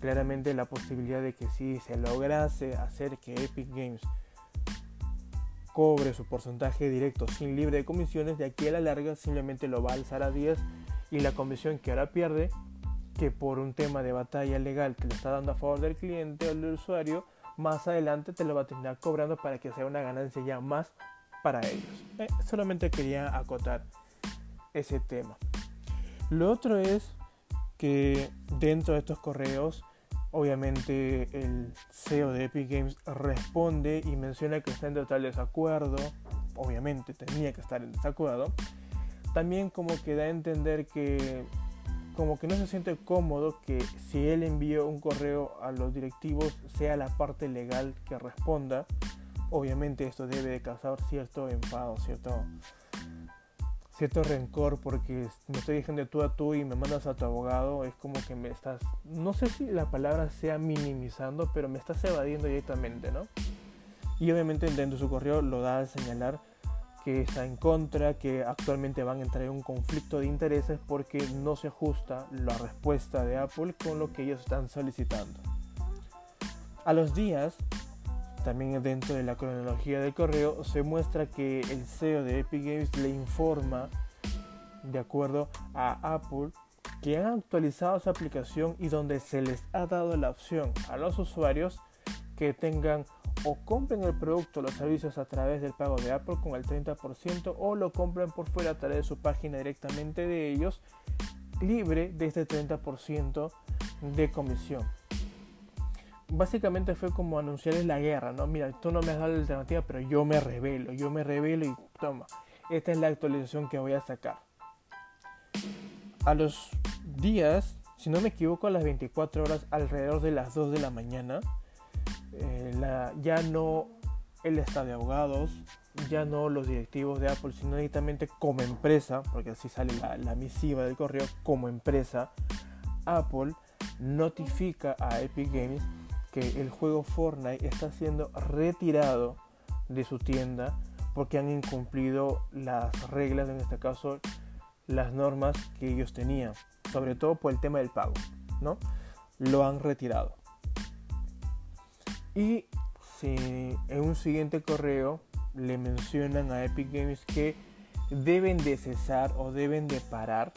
claramente 0.00 0.52
la 0.52 0.64
posibilidad 0.64 1.22
de 1.22 1.36
que 1.36 1.48
si 1.48 1.78
se 1.78 1.96
lograse 1.96 2.74
hacer 2.74 3.18
que 3.18 3.34
Epic 3.34 3.68
Games 3.68 4.00
cobre 5.72 6.12
su 6.12 6.24
porcentaje 6.24 6.90
directo 6.90 7.28
sin 7.28 7.54
libre 7.54 7.76
de 7.76 7.84
comisiones, 7.84 8.36
de 8.36 8.46
aquí 8.46 8.66
a 8.66 8.72
la 8.72 8.80
larga 8.80 9.14
simplemente 9.14 9.68
lo 9.68 9.80
va 9.80 9.92
a 9.92 9.94
alzar 9.94 10.24
a 10.24 10.32
10 10.32 10.58
y 11.12 11.20
la 11.20 11.30
comisión 11.32 11.78
que 11.78 11.92
ahora 11.92 12.10
pierde, 12.10 12.50
que 13.18 13.30
por 13.30 13.58
un 13.58 13.74
tema 13.74 14.02
de 14.02 14.12
batalla 14.12 14.58
legal 14.58 14.96
que 14.96 15.08
le 15.08 15.14
está 15.14 15.30
dando 15.30 15.52
a 15.52 15.54
favor 15.54 15.80
del 15.80 15.96
cliente 15.96 16.46
o 16.46 16.54
del 16.54 16.74
usuario, 16.74 17.26
más 17.56 17.86
adelante 17.86 18.32
te 18.32 18.44
lo 18.44 18.54
va 18.54 18.62
a 18.62 18.66
terminar 18.66 18.98
cobrando 18.98 19.36
para 19.36 19.58
que 19.58 19.72
sea 19.72 19.86
una 19.86 20.00
ganancia 20.00 20.42
ya 20.44 20.60
más 20.60 20.92
para 21.42 21.60
ellos. 21.60 22.04
Eh, 22.18 22.26
solamente 22.44 22.90
quería 22.90 23.36
acotar 23.36 23.84
ese 24.72 25.00
tema. 25.00 25.36
Lo 26.30 26.50
otro 26.50 26.78
es 26.78 27.14
que 27.76 28.30
dentro 28.58 28.94
de 28.94 29.00
estos 29.00 29.18
correos 29.18 29.84
Obviamente 30.36 31.28
el 31.32 31.72
CEO 31.92 32.32
de 32.32 32.46
Epic 32.46 32.68
Games 32.68 32.96
responde 33.06 34.02
y 34.04 34.16
menciona 34.16 34.60
que 34.62 34.72
está 34.72 34.88
en 34.88 34.94
total 34.94 35.22
desacuerdo. 35.22 35.94
Obviamente 36.56 37.14
tenía 37.14 37.52
que 37.52 37.60
estar 37.60 37.80
en 37.84 37.92
desacuerdo. 37.92 38.52
También 39.32 39.70
como 39.70 39.94
que 40.02 40.16
da 40.16 40.24
a 40.24 40.28
entender 40.30 40.86
que 40.86 41.44
como 42.14 42.38
que 42.38 42.46
no 42.46 42.54
se 42.56 42.66
siente 42.66 42.96
cómodo 42.96 43.60
que 43.66 43.80
si 44.10 44.28
él 44.28 44.42
envió 44.42 44.86
un 44.86 45.00
correo 45.00 45.52
a 45.62 45.72
los 45.72 45.92
directivos 45.94 46.56
sea 46.76 46.96
la 46.96 47.08
parte 47.16 47.48
legal 47.48 47.94
que 48.08 48.18
responda. 48.18 48.86
Obviamente 49.50 50.06
esto 50.06 50.26
debe 50.26 50.50
de 50.50 50.62
causar 50.62 51.00
cierto 51.08 51.48
enfado, 51.48 51.96
cierto 51.98 52.44
cierto 53.96 54.24
rencor 54.24 54.80
porque 54.80 55.28
me 55.46 55.58
estoy 55.58 55.76
diciendo 55.76 56.06
tú 56.08 56.22
a 56.22 56.34
tú 56.34 56.54
y 56.54 56.64
me 56.64 56.74
mandas 56.74 57.06
a 57.06 57.14
tu 57.14 57.24
abogado, 57.24 57.84
es 57.84 57.94
como 57.94 58.14
que 58.26 58.34
me 58.34 58.48
estás, 58.48 58.80
no 59.04 59.32
sé 59.32 59.46
si 59.46 59.66
la 59.66 59.90
palabra 59.90 60.30
sea 60.30 60.58
minimizando, 60.58 61.50
pero 61.54 61.68
me 61.68 61.78
estás 61.78 62.02
evadiendo 62.04 62.48
directamente, 62.48 63.12
¿no? 63.12 63.22
Y 64.18 64.30
obviamente 64.32 64.66
dentro 64.66 64.98
de 64.98 64.98
su 64.98 65.08
correo 65.08 65.42
lo 65.42 65.60
da 65.60 65.80
a 65.80 65.86
señalar 65.86 66.40
que 67.04 67.20
está 67.20 67.44
en 67.44 67.56
contra, 67.56 68.14
que 68.14 68.42
actualmente 68.42 69.02
van 69.04 69.18
a 69.18 69.22
entrar 69.22 69.44
en 69.44 69.50
un 69.50 69.62
conflicto 69.62 70.20
de 70.20 70.26
intereses 70.26 70.78
porque 70.86 71.18
no 71.34 71.54
se 71.54 71.68
ajusta 71.68 72.26
la 72.30 72.56
respuesta 72.56 73.24
de 73.24 73.36
Apple 73.36 73.74
con 73.74 73.98
lo 73.98 74.12
que 74.12 74.22
ellos 74.22 74.40
están 74.40 74.68
solicitando. 74.68 75.38
A 76.84 76.92
los 76.92 77.14
días, 77.14 77.56
también 78.44 78.82
dentro 78.82 79.14
de 79.14 79.22
la 79.22 79.36
cronología 79.36 80.00
del 80.00 80.14
correo 80.14 80.64
se 80.64 80.82
muestra 80.82 81.26
que 81.26 81.60
el 81.60 81.84
CEO 81.84 82.24
de 82.24 82.40
Epic 82.40 82.64
Games 82.64 82.96
le 82.96 83.10
informa, 83.10 83.88
de 84.82 84.98
acuerdo 84.98 85.48
a 85.74 86.14
Apple, 86.14 86.50
que 87.02 87.18
han 87.18 87.38
actualizado 87.38 88.00
su 88.00 88.08
aplicación 88.08 88.76
y 88.78 88.88
donde 88.88 89.20
se 89.20 89.42
les 89.42 89.62
ha 89.72 89.86
dado 89.86 90.16
la 90.16 90.30
opción 90.30 90.72
a 90.88 90.96
los 90.96 91.18
usuarios 91.18 91.80
que 92.36 92.54
tengan 92.54 93.04
o 93.44 93.56
compren 93.64 94.02
el 94.04 94.18
producto 94.18 94.60
o 94.60 94.62
los 94.62 94.74
servicios 94.74 95.18
a 95.18 95.26
través 95.26 95.62
del 95.62 95.72
pago 95.72 95.96
de 95.96 96.12
Apple 96.12 96.36
con 96.42 96.54
el 96.54 96.64
30% 96.64 97.54
o 97.58 97.74
lo 97.74 97.92
compren 97.92 98.30
por 98.30 98.48
fuera 98.48 98.70
a 98.70 98.78
través 98.78 98.98
de 98.98 99.02
su 99.02 99.18
página 99.18 99.58
directamente 99.58 100.26
de 100.26 100.52
ellos 100.52 100.80
libre 101.60 102.12
de 102.12 102.26
este 102.26 102.46
30% 102.46 103.52
de 104.00 104.30
comisión 104.30 104.84
básicamente 106.36 106.94
fue 106.94 107.10
como 107.10 107.38
anunciarles 107.38 107.86
la 107.86 107.98
guerra, 107.98 108.32
¿no? 108.32 108.46
Mira, 108.46 108.72
tú 108.80 108.90
no 108.90 109.00
me 109.00 109.12
has 109.12 109.18
dado 109.18 109.32
la 109.32 109.38
alternativa, 109.38 109.82
pero 109.82 110.00
yo 110.00 110.24
me 110.24 110.40
revelo, 110.40 110.92
yo 110.92 111.10
me 111.10 111.24
revelo 111.24 111.66
y 111.66 111.74
toma, 112.00 112.26
esta 112.70 112.92
es 112.92 112.98
la 112.98 113.08
actualización 113.08 113.68
que 113.68 113.78
voy 113.78 113.92
a 113.92 114.00
sacar. 114.00 114.38
A 116.24 116.34
los 116.34 116.70
días, 117.04 117.76
si 117.96 118.10
no 118.10 118.20
me 118.20 118.28
equivoco, 118.28 118.66
a 118.66 118.70
las 118.70 118.84
24 118.84 119.44
horas, 119.44 119.66
alrededor 119.70 120.20
de 120.20 120.30
las 120.30 120.54
2 120.54 120.72
de 120.72 120.80
la 120.80 120.90
mañana, 120.90 121.40
eh, 122.40 123.12
ya 123.22 123.42
no 123.42 123.88
el 124.42 124.58
estado 124.58 124.86
de 124.86 124.92
abogados, 124.92 125.50
ya 126.10 126.24
no 126.24 126.48
los 126.48 126.66
directivos 126.66 127.20
de 127.20 127.28
Apple, 127.30 127.52
sino 127.52 127.76
directamente 127.76 128.28
como 128.38 128.60
empresa, 128.62 129.22
porque 129.32 129.50
así 129.50 129.68
sale 129.68 129.92
la, 130.00 130.16
la 130.18 130.34
misiva 130.34 130.84
del 130.84 130.96
correo, 130.96 131.24
como 131.42 131.68
empresa, 131.68 132.30
Apple 133.06 133.54
notifica 133.98 134.96
a 134.98 135.20
Epic 135.20 135.52
Games 135.52 135.82
que 136.32 136.60
el 136.60 136.68
juego 136.68 137.02
Fortnite 137.04 137.66
está 137.66 137.90
siendo 137.92 138.28
retirado 138.34 139.36
de 139.88 140.04
su 140.04 140.18
tienda 140.18 140.76
porque 141.14 141.38
han 141.38 141.48
incumplido 141.48 142.42
las 142.52 143.10
reglas, 143.10 143.48
en 143.48 143.60
este 143.60 143.78
caso 143.78 144.20
las 144.86 145.12
normas 145.12 145.56
que 145.78 145.88
ellos 145.88 146.12
tenían, 146.12 146.52
sobre 146.92 147.14
todo 147.14 147.36
por 147.36 147.52
el 147.52 147.60
tema 147.60 147.78
del 147.78 147.88
pago, 147.88 148.14
¿no? 148.60 148.78
Lo 149.38 149.64
han 149.64 149.80
retirado. 149.80 150.34
Y 152.34 152.66
en 153.22 154.00
un 154.00 154.16
siguiente 154.16 154.62
correo 154.62 155.20
le 155.54 155.78
mencionan 155.78 156.50
a 156.50 156.64
Epic 156.64 156.92
Games 156.92 157.24
que 157.26 157.56
deben 158.10 158.56
de 158.58 158.76
cesar 158.76 159.32
o 159.38 159.52
deben 159.52 159.88
de 159.88 160.00
parar 160.00 160.52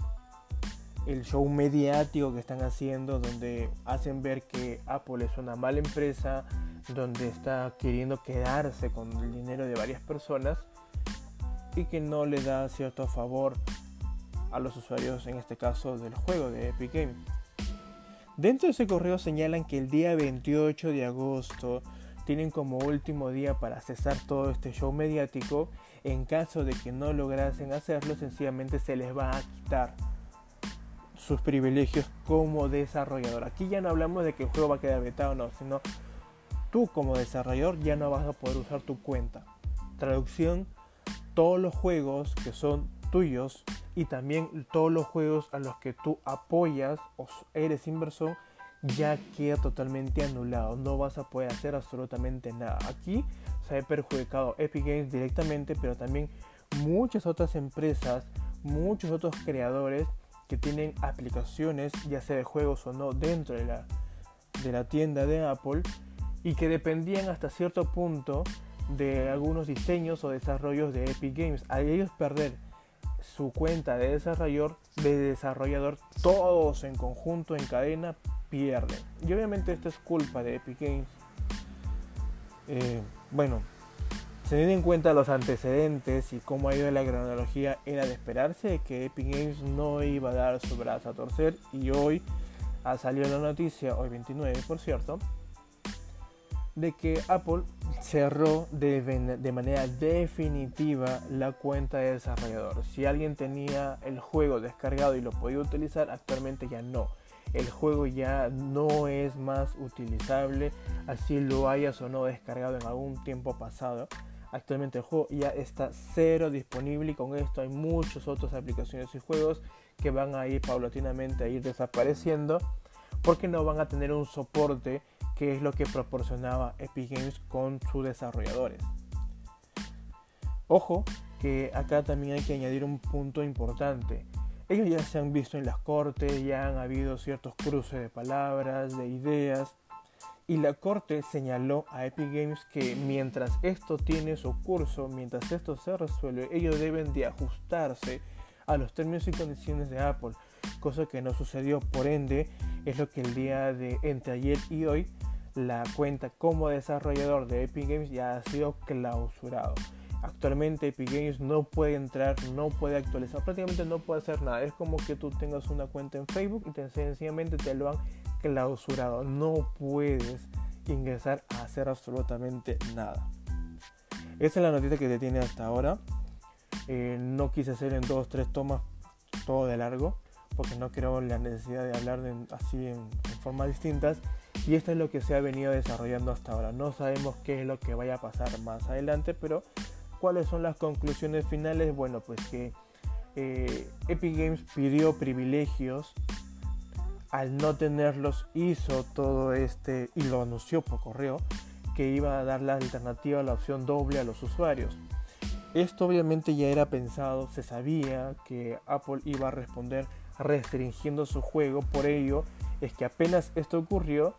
el 1.06 1.24
show 1.24 1.48
mediático 1.48 2.34
que 2.34 2.40
están 2.40 2.62
haciendo, 2.62 3.20
donde 3.20 3.70
hacen 3.86 4.22
ver 4.22 4.44
que 4.44 4.82
Apple 4.86 5.26
es 5.26 5.38
una 5.38 5.56
mala 5.56 5.80
empresa, 5.80 6.46
donde 6.94 7.30
está 7.30 7.74
queriendo 7.80 8.22
quedarse 8.24 8.92
con 8.92 9.12
el 9.24 9.32
dinero 9.32 9.66
de 9.66 9.76
varias 9.76 10.02
personas 10.02 10.58
y 11.76 11.86
que 11.86 12.02
no 12.02 12.26
le 12.26 12.42
da 12.42 12.68
cierto 12.70 13.08
favor 13.08 13.54
a 14.52 14.60
los 14.60 14.76
usuarios, 14.76 15.28
en 15.28 15.38
este 15.38 15.56
caso 15.58 15.98
del 15.98 16.14
juego 16.16 16.50
de 16.50 16.70
Epic 16.70 16.94
Games. 16.94 17.37
Dentro 18.38 18.67
de 18.67 18.72
ese 18.72 18.86
correo 18.86 19.17
señalan 19.17 19.65
que 19.65 19.79
el 19.79 19.89
día 19.89 20.15
28 20.15 20.89
de 20.89 21.06
agosto 21.06 21.82
tienen 22.27 22.51
como 22.51 22.77
último 22.77 23.32
día 23.32 23.56
para 23.56 23.82
cesar 23.82 24.15
todo 24.27 24.51
este 24.51 24.72
show 24.72 24.91
mediático. 24.91 25.70
En 26.03 26.24
caso 26.25 26.63
de 26.63 26.74
que 26.74 26.91
no 26.91 27.13
lograsen 27.13 27.74
hacerlo, 27.74 28.15
sencillamente 28.15 28.77
se 28.77 28.96
les 28.96 29.17
va 29.17 29.32
a 29.32 29.41
quitar 29.41 29.96
sus 31.17 31.41
privilegios 31.41 32.12
como 32.27 32.70
desarrollador. 32.70 33.44
Aquí 33.44 33.70
ya 33.70 33.82
no 33.82 33.89
hablamos 33.89 34.24
de 34.24 34.34
que 34.34 34.44
el 34.44 34.50
juego 34.50 34.70
va 34.70 34.75
a 34.75 34.82
quedar 34.82 35.01
vetado 35.01 35.32
o 35.32 35.36
no, 35.36 35.50
sino 35.58 35.82
tú 36.70 36.86
como 36.94 37.17
desarrollador 37.17 37.79
ya 37.79 37.96
no 37.96 38.12
vas 38.12 38.27
a 38.27 38.34
poder 38.34 38.58
usar 38.58 38.82
tu 38.82 39.01
cuenta. 39.01 39.46
Traducción, 39.98 40.67
todos 41.34 41.60
los 41.60 41.74
juegos 41.74 42.36
que 42.44 42.51
son 42.51 42.88
tuyos 43.12 43.64
y 43.96 44.06
también 44.06 44.68
todos 44.72 44.92
los 44.92 45.06
juegos 45.06 45.50
a 45.52 45.60
los 45.60 45.76
que 45.78 45.94
tú 45.94 46.20
apoyas 46.26 47.00
o 47.18 47.28
eres 47.54 47.88
inversor 47.88 48.38
ya 48.84 49.18
queda 49.36 49.58
totalmente 49.58 50.24
anulado. 50.24 50.76
No 50.76 50.98
vas 50.98 51.18
a 51.18 51.30
poder 51.30 51.52
hacer 51.52 51.76
absolutamente 51.76 52.54
nada. 52.54 52.78
Aquí 52.88 53.26
se 53.68 53.78
ha 53.78 53.82
perjudicado 53.82 54.56
Epic 54.58 54.86
Games 54.86 55.12
directamente, 55.12 55.76
pero 55.76 55.96
también 55.96 56.30
muchas 56.82 57.26
otras 57.26 57.56
empresas, 57.56 58.26
muchos 58.64 59.12
otros 59.12 59.36
creadores 59.46 60.08
que 60.48 60.58
tienen 60.58 60.94
aplicaciones, 61.02 61.92
ya 62.08 62.22
sea 62.22 62.38
de 62.38 62.44
juegos 62.44 62.86
o 62.88 62.94
no, 62.94 63.12
dentro 63.12 63.56
de 63.56 63.66
la, 63.66 63.86
de 64.64 64.72
la 64.72 64.86
tienda 64.86 65.26
de 65.26 65.46
Apple 65.46 65.82
y 66.44 66.56
que 66.56 66.70
dependían 66.70 67.30
hasta 67.30 67.50
cierto 67.50 67.92
punto 67.92 68.44
de 68.96 69.30
algunos 69.30 69.68
diseños 69.68 70.24
o 70.24 70.30
desarrollos 70.30 70.94
de 70.94 71.06
Epic 71.06 71.38
Games. 71.38 71.64
Al 71.68 71.88
ellos 71.88 72.10
perder 72.18 72.54
su 73.36 73.52
cuenta 73.52 73.98
de 73.98 74.10
desarrollador, 74.10 74.78
de 75.02 75.18
desarrollador, 75.18 75.98
todos 76.22 76.84
en 76.84 76.96
conjunto, 76.96 77.56
en 77.56 77.66
cadena, 77.66 78.16
pierden. 78.50 79.00
Y 79.28 79.34
obviamente 79.34 79.74
esto 79.74 79.90
es 79.90 79.98
culpa 80.00 80.44
de 80.44 80.56
Epic 80.56 80.80
Games. 80.80 81.08
Eh, 82.68 83.02
bueno, 83.32 83.62
Teniendo 84.50 84.76
en 84.76 84.82
cuenta 84.82 85.14
los 85.14 85.28
antecedentes 85.28 86.32
y 86.32 86.40
cómo 86.40 86.70
ha 86.70 86.76
ido 86.76 86.90
la 86.90 87.04
cronología, 87.04 87.80
era 87.86 88.06
de 88.06 88.14
esperarse 88.14 88.80
que 88.88 89.04
Epic 89.04 89.30
Games 89.30 89.62
no 89.62 90.02
iba 90.04 90.30
a 90.30 90.34
dar 90.34 90.62
su 90.62 90.78
brazo 90.78 91.10
a 91.10 91.14
torcer 91.14 91.58
y 91.74 91.90
hoy 91.90 92.22
ha 92.86 92.98
salido 92.98 93.28
la 93.28 93.40
noticia, 93.40 93.98
hoy 93.98 94.08
29 94.08 94.58
por 94.66 94.80
cierto, 94.80 95.20
de 96.78 96.92
que 96.92 97.20
Apple 97.28 97.64
cerró 98.02 98.68
de, 98.72 99.52
manera 99.52 99.88
definitiva 99.88 101.22
la 101.32 101.52
cuenta 101.52 101.98
de 101.98 102.14
desarrollador. 102.14 102.86
Si 102.86 103.06
alguien 103.06 103.36
tenía 103.36 103.98
el 104.06 104.20
juego 104.20 104.62
descargado 104.62 105.16
y 105.16 105.22
lo 105.22 105.32
podía 105.32 105.58
utilizar, 105.58 106.12
actualmente 106.12 106.68
ya 106.70 106.84
no. 106.84 107.08
El 107.54 107.68
juego 107.68 108.06
ya 108.06 108.50
no 108.50 109.08
es 109.08 109.36
más 109.36 109.74
utilizable, 109.80 110.72
así 111.08 111.40
lo 111.40 111.68
hayas 111.68 112.00
o 112.02 112.10
no 112.10 112.26
descargado 112.26 112.78
en 112.78 112.86
algún 112.86 113.24
tiempo 113.24 113.58
pasado. 113.58 114.08
Actualmente 114.52 115.00
el 115.00 115.04
juego 115.04 115.28
ya 115.32 115.50
está 115.50 115.90
cero 116.14 116.52
disponible 116.52 117.14
y 117.14 117.16
con 117.16 117.36
esto 117.36 117.62
hay 117.62 117.70
muchas 117.70 118.28
otras 118.28 118.54
aplicaciones 118.54 119.14
y 119.16 119.20
juegos 119.20 119.64
que 119.98 120.12
van 120.12 120.36
a 120.36 120.48
ir 120.48 120.62
paulatinamente 120.62 121.44
a 121.44 121.48
ir 121.48 121.64
desapareciendo 121.64 122.60
porque 123.24 123.48
no 123.48 123.64
van 123.64 123.80
a 123.80 123.88
tener 123.88 124.12
un 124.12 124.26
soporte 124.26 125.02
que 125.38 125.53
es 125.53 125.62
lo 125.62 125.72
que 125.72 125.86
proporcionaba 125.86 126.75
Epic 126.79 127.12
Games 127.12 127.39
con 127.48 127.79
sus 127.91 128.03
desarrolladores. 128.03 128.82
Ojo 130.67 131.06
que 131.39 131.72
acá 131.74 132.03
también 132.03 132.34
hay 132.34 132.41
que 132.41 132.53
añadir 132.53 132.84
un 132.84 133.00
punto 133.00 133.44
importante. 133.44 134.25
Ellos 134.70 134.89
ya 134.89 135.00
se 135.00 135.20
han 135.20 135.32
visto 135.32 135.58
en 135.58 135.65
las 135.65 135.77
cortes, 135.77 136.44
ya 136.44 136.67
han 136.67 136.77
habido 136.77 137.17
ciertos 137.17 137.53
cruces 137.56 138.01
de 138.01 138.10
palabras, 138.10 138.98
de 138.98 139.08
ideas, 139.08 139.75
y 140.50 140.58
la 140.58 140.74
corte 140.74 141.22
señaló 141.24 141.86
a 141.89 142.06
Epic 142.06 142.32
Games 142.32 142.65
que 142.72 142.96
mientras 142.96 143.51
esto 143.62 143.98
tiene 143.98 144.38
su 144.38 144.60
curso, 144.62 145.08
mientras 145.10 145.51
esto 145.51 145.75
se 145.77 145.96
resuelve, 145.98 146.48
ellos 146.51 146.79
deben 146.79 147.13
de 147.13 147.25
ajustarse 147.25 148.22
a 148.65 148.77
los 148.77 148.94
términos 148.94 149.27
y 149.27 149.32
condiciones 149.32 149.89
de 149.89 150.00
Apple, 150.00 150.32
cosa 150.80 151.06
que 151.06 151.22
no 151.22 151.34
sucedió. 151.34 151.80
Por 151.80 152.08
ende, 152.08 152.50
es 152.86 152.98
lo 152.98 153.10
que 153.10 153.22
el 153.22 153.34
día 153.34 153.74
de 153.74 154.00
entre 154.04 154.34
ayer 154.34 154.58
y 154.70 154.86
hoy 154.86 155.08
la 155.56 155.84
cuenta 155.96 156.30
como 156.30 156.70
desarrollador 156.70 157.48
de 157.48 157.64
Epic 157.64 157.88
Games 157.88 158.10
ya 158.10 158.38
ha 158.38 158.44
sido 158.44 158.74
clausurado. 158.86 159.74
Actualmente 160.22 160.88
Epic 160.88 161.12
Games 161.12 161.40
no 161.40 161.64
puede 161.64 161.96
entrar, 161.96 162.36
no 162.54 162.70
puede 162.70 162.98
actualizar, 162.98 163.44
prácticamente 163.44 163.86
no 163.86 164.00
puede 164.00 164.22
hacer 164.22 164.42
nada. 164.42 164.62
Es 164.64 164.74
como 164.74 164.98
que 164.98 165.16
tú 165.16 165.30
tengas 165.32 165.68
una 165.68 165.88
cuenta 165.88 166.18
en 166.18 166.28
Facebook 166.28 166.64
y 166.68 166.72
te, 166.72 166.90
sencillamente 166.90 167.58
te 167.58 167.74
lo 167.74 167.90
han 167.90 167.98
clausurado. 168.42 169.24
No 169.24 169.74
puedes 169.78 170.48
ingresar 170.88 171.44
a 171.50 171.64
hacer 171.64 171.90
absolutamente 171.90 172.78
nada. 172.96 173.30
Esa 174.40 174.60
es 174.60 174.64
la 174.64 174.72
noticia 174.72 174.98
que 174.98 175.08
te 175.08 175.20
tiene 175.20 175.40
hasta 175.40 175.66
ahora. 175.66 175.98
Eh, 176.88 177.18
no 177.20 177.52
quise 177.52 177.72
hacer 177.72 177.94
en 177.94 178.02
dos, 178.02 178.30
tres 178.30 178.52
tomas 178.52 178.82
todo 179.46 179.66
de 179.66 179.78
largo, 179.78 180.18
porque 180.58 180.76
no 180.76 180.92
creo 180.92 181.22
la 181.22 181.38
necesidad 181.38 181.84
de 181.84 181.96
hablar 181.96 182.20
así 182.52 182.88
en, 182.88 183.08
formas 183.42 183.68
distintas. 183.68 184.18
Y 184.68 184.76
esto 184.76 184.92
es 184.92 184.98
lo 184.98 185.10
que 185.10 185.22
se 185.22 185.36
ha 185.36 185.40
venido 185.40 185.72
desarrollando 185.72 186.32
hasta 186.32 186.52
ahora. 186.52 186.72
No 186.74 186.92
sabemos 186.92 187.36
qué 187.44 187.62
es 187.62 187.68
lo 187.68 187.80
que 187.80 187.94
vaya 187.94 188.16
a 188.16 188.22
pasar 188.22 188.50
más 188.62 188.90
adelante, 188.90 189.34
pero 189.34 189.64
¿cuáles 190.20 190.48
son 190.48 190.64
las 190.64 190.76
conclusiones 190.76 191.46
finales? 191.48 191.96
Bueno, 191.96 192.20
pues 192.22 192.40
que 192.50 192.74
eh, 193.36 193.88
Epic 194.08 194.36
Games 194.36 194.62
pidió 194.76 195.18
privilegios. 195.18 196.14
Al 197.30 197.58
no 197.58 197.76
tenerlos 197.76 198.48
hizo 198.54 199.04
todo 199.04 199.54
este 199.54 200.10
y 200.16 200.24
lo 200.24 200.42
anunció 200.42 200.82
por 200.82 201.02
correo 201.02 201.38
que 201.98 202.10
iba 202.10 202.40
a 202.40 202.44
dar 202.44 202.62
la 202.62 202.76
alternativa 202.76 203.42
la 203.42 203.54
opción 203.54 203.86
doble 203.86 204.20
a 204.20 204.24
los 204.24 204.42
usuarios. 204.44 204.98
Esto 205.74 206.06
obviamente 206.06 206.56
ya 206.56 206.68
era 206.68 206.86
pensado, 206.86 207.50
se 207.52 207.64
sabía 207.64 208.36
que 208.46 208.80
Apple 208.86 209.20
iba 209.26 209.50
a 209.50 209.52
responder 209.52 210.06
restringiendo 210.39 211.25
su 211.25 211.41
juego, 211.41 211.82
por 211.82 212.06
ello 212.06 212.44
es 212.82 212.94
que 212.94 213.06
apenas 213.06 213.51
esto 213.56 213.79
ocurrió, 213.79 214.36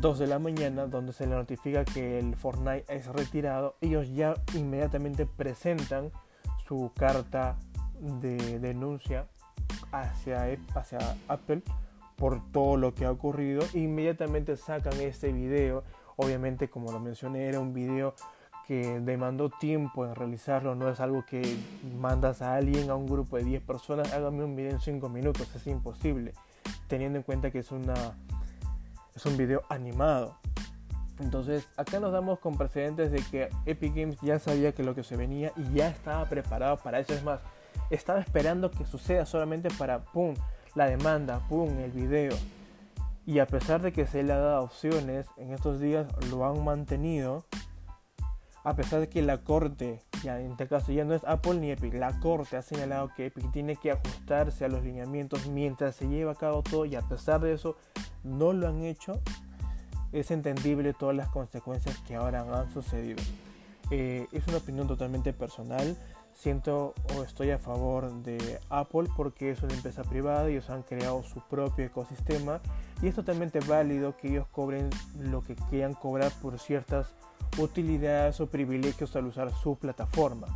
2 0.00 0.18
de 0.18 0.26
la 0.26 0.38
mañana, 0.38 0.86
donde 0.86 1.12
se 1.12 1.26
le 1.26 1.34
notifica 1.34 1.84
que 1.84 2.18
el 2.18 2.36
Fortnite 2.36 2.84
es 2.88 3.06
retirado, 3.06 3.76
ellos 3.80 4.10
ya 4.14 4.34
inmediatamente 4.54 5.26
presentan 5.26 6.10
su 6.66 6.92
carta 6.94 7.56
de 8.00 8.58
denuncia 8.58 9.26
hacia, 9.92 10.56
hacia 10.74 10.98
Apple 11.26 11.62
por 12.16 12.42
todo 12.52 12.76
lo 12.76 12.94
que 12.94 13.06
ha 13.06 13.10
ocurrido. 13.10 13.64
Inmediatamente 13.74 14.56
sacan 14.56 15.00
este 15.00 15.32
video. 15.32 15.84
Obviamente, 16.16 16.68
como 16.68 16.92
lo 16.92 17.00
mencioné, 17.00 17.46
era 17.46 17.60
un 17.60 17.72
video 17.72 18.14
que 18.68 19.00
demandó 19.00 19.48
tiempo 19.48 20.04
en 20.04 20.14
realizarlo. 20.14 20.74
No 20.74 20.90
es 20.90 21.00
algo 21.00 21.24
que 21.24 21.56
mandas 21.98 22.42
a 22.42 22.54
alguien, 22.54 22.90
a 22.90 22.94
un 22.94 23.06
grupo 23.06 23.38
de 23.38 23.44
10 23.44 23.62
personas, 23.62 24.12
hágame 24.12 24.44
un 24.44 24.54
video 24.54 24.72
en 24.72 24.80
5 24.80 25.08
minutos. 25.08 25.48
Es 25.56 25.66
imposible 25.66 26.34
teniendo 26.86 27.18
en 27.18 27.22
cuenta 27.22 27.50
que 27.50 27.60
es, 27.60 27.72
una, 27.72 27.94
es 29.16 29.24
un 29.24 29.38
video 29.38 29.62
animado. 29.70 30.36
Entonces 31.18 31.66
acá 31.78 31.98
nos 31.98 32.12
damos 32.12 32.40
con 32.40 32.58
precedentes 32.58 33.10
de 33.10 33.22
que 33.22 33.48
Epic 33.64 33.94
Games 33.94 34.20
ya 34.20 34.38
sabía 34.38 34.72
que 34.72 34.84
lo 34.84 34.94
que 34.94 35.02
se 35.02 35.16
venía 35.16 35.50
y 35.56 35.72
ya 35.72 35.88
estaba 35.88 36.26
preparado 36.26 36.76
para 36.76 37.00
eso. 37.00 37.14
Es 37.14 37.24
más, 37.24 37.40
estaba 37.88 38.20
esperando 38.20 38.70
que 38.70 38.84
suceda 38.84 39.24
solamente 39.24 39.70
para, 39.78 40.04
¡pum!, 40.04 40.34
la 40.74 40.86
demanda, 40.86 41.40
¡pum!, 41.48 41.70
el 41.78 41.90
video. 41.90 42.36
Y 43.24 43.38
a 43.38 43.46
pesar 43.46 43.80
de 43.80 43.92
que 43.92 44.06
se 44.06 44.22
le 44.22 44.34
ha 44.34 44.38
dado 44.38 44.64
opciones, 44.64 45.26
en 45.38 45.54
estos 45.54 45.80
días 45.80 46.06
lo 46.30 46.46
han 46.46 46.62
mantenido 46.62 47.44
a 48.68 48.76
pesar 48.76 49.00
de 49.00 49.08
que 49.08 49.22
la 49.22 49.38
corte, 49.38 50.02
ya 50.22 50.38
en 50.38 50.50
este 50.50 50.68
caso 50.68 50.92
ya 50.92 51.02
no 51.02 51.14
es 51.14 51.24
Apple 51.24 51.54
ni 51.54 51.70
Epic, 51.70 51.94
la 51.94 52.20
corte 52.20 52.58
ha 52.58 52.62
señalado 52.62 53.10
que 53.16 53.26
Epic 53.26 53.50
tiene 53.50 53.76
que 53.76 53.92
ajustarse 53.92 54.66
a 54.66 54.68
los 54.68 54.84
lineamientos 54.84 55.46
mientras 55.46 55.96
se 55.96 56.06
lleva 56.06 56.32
a 56.32 56.34
cabo 56.34 56.62
todo 56.62 56.84
y 56.84 56.94
a 56.94 57.00
pesar 57.00 57.40
de 57.40 57.54
eso 57.54 57.76
no 58.24 58.52
lo 58.52 58.68
han 58.68 58.82
hecho, 58.82 59.22
es 60.12 60.30
entendible 60.30 60.92
todas 60.92 61.16
las 61.16 61.28
consecuencias 61.30 61.96
que 62.06 62.16
ahora 62.16 62.40
han 62.40 62.70
sucedido. 62.70 63.22
Eh, 63.90 64.26
es 64.32 64.46
una 64.48 64.58
opinión 64.58 64.86
totalmente 64.86 65.32
personal. 65.32 65.96
Siento 66.34 66.92
o 67.16 67.22
estoy 67.22 67.50
a 67.50 67.58
favor 67.58 68.12
de 68.22 68.60
Apple 68.68 69.08
porque 69.16 69.50
es 69.50 69.62
una 69.62 69.72
empresa 69.72 70.04
privada 70.04 70.48
y 70.48 70.52
ellos 70.52 70.68
han 70.68 70.82
creado 70.82 71.22
su 71.24 71.40
propio 71.40 71.86
ecosistema 71.86 72.60
y 73.00 73.08
es 73.08 73.14
totalmente 73.14 73.60
válido 73.60 74.16
que 74.16 74.28
ellos 74.28 74.46
cobren 74.50 74.90
lo 75.18 75.42
que 75.42 75.54
quieran 75.54 75.94
cobrar 75.94 76.32
por 76.42 76.58
ciertas 76.58 77.14
utilidades 77.58 78.40
o 78.40 78.46
privilegios 78.48 79.14
al 79.16 79.26
usar 79.26 79.52
su 79.52 79.76
plataforma. 79.76 80.48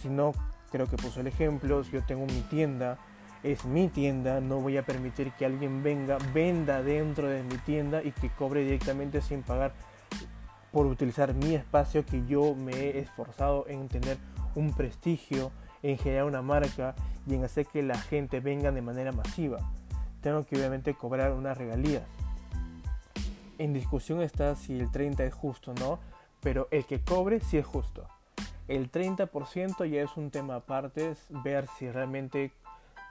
Si 0.00 0.08
no, 0.08 0.32
creo 0.70 0.86
que 0.86 0.96
puso 0.96 1.20
el 1.20 1.28
ejemplo, 1.28 1.84
si 1.84 1.92
yo 1.92 2.04
tengo 2.04 2.26
mi 2.26 2.40
tienda, 2.42 2.98
es 3.42 3.64
mi 3.64 3.88
tienda, 3.88 4.40
no 4.40 4.60
voy 4.60 4.76
a 4.76 4.84
permitir 4.84 5.32
que 5.32 5.44
alguien 5.44 5.82
venga, 5.82 6.18
venda 6.32 6.82
dentro 6.82 7.28
de 7.28 7.42
mi 7.42 7.56
tienda 7.58 8.02
y 8.02 8.12
que 8.12 8.30
cobre 8.30 8.64
directamente 8.64 9.20
sin 9.20 9.42
pagar 9.42 9.72
por 10.72 10.86
utilizar 10.86 11.34
mi 11.34 11.54
espacio 11.54 12.04
que 12.04 12.24
yo 12.26 12.54
me 12.54 12.72
he 12.72 12.98
esforzado 12.98 13.66
en 13.68 13.88
tener 13.88 14.16
un 14.54 14.72
prestigio, 14.72 15.50
en 15.82 15.98
generar 15.98 16.24
una 16.24 16.42
marca 16.42 16.94
y 17.26 17.34
en 17.34 17.44
hacer 17.44 17.66
que 17.66 17.82
la 17.82 17.98
gente 17.98 18.40
venga 18.40 18.70
de 18.70 18.82
manera 18.82 19.12
masiva. 19.12 19.58
Tengo 20.22 20.44
que 20.44 20.56
obviamente 20.56 20.94
cobrar 20.94 21.32
unas 21.32 21.58
regalías 21.58 22.04
en 23.62 23.72
discusión 23.72 24.22
está 24.22 24.56
si 24.56 24.78
el 24.78 24.90
30 24.90 25.24
es 25.24 25.34
justo 25.34 25.70
o 25.70 25.74
no, 25.74 26.00
pero 26.40 26.66
el 26.72 26.84
que 26.84 27.00
cobre 27.00 27.38
sí 27.38 27.58
es 27.58 27.66
justo. 27.66 28.08
El 28.66 28.90
30% 28.90 29.88
ya 29.88 30.02
es 30.02 30.16
un 30.16 30.30
tema 30.30 30.56
aparte, 30.56 31.10
es 31.10 31.26
ver 31.44 31.68
si 31.78 31.88
realmente 31.88 32.52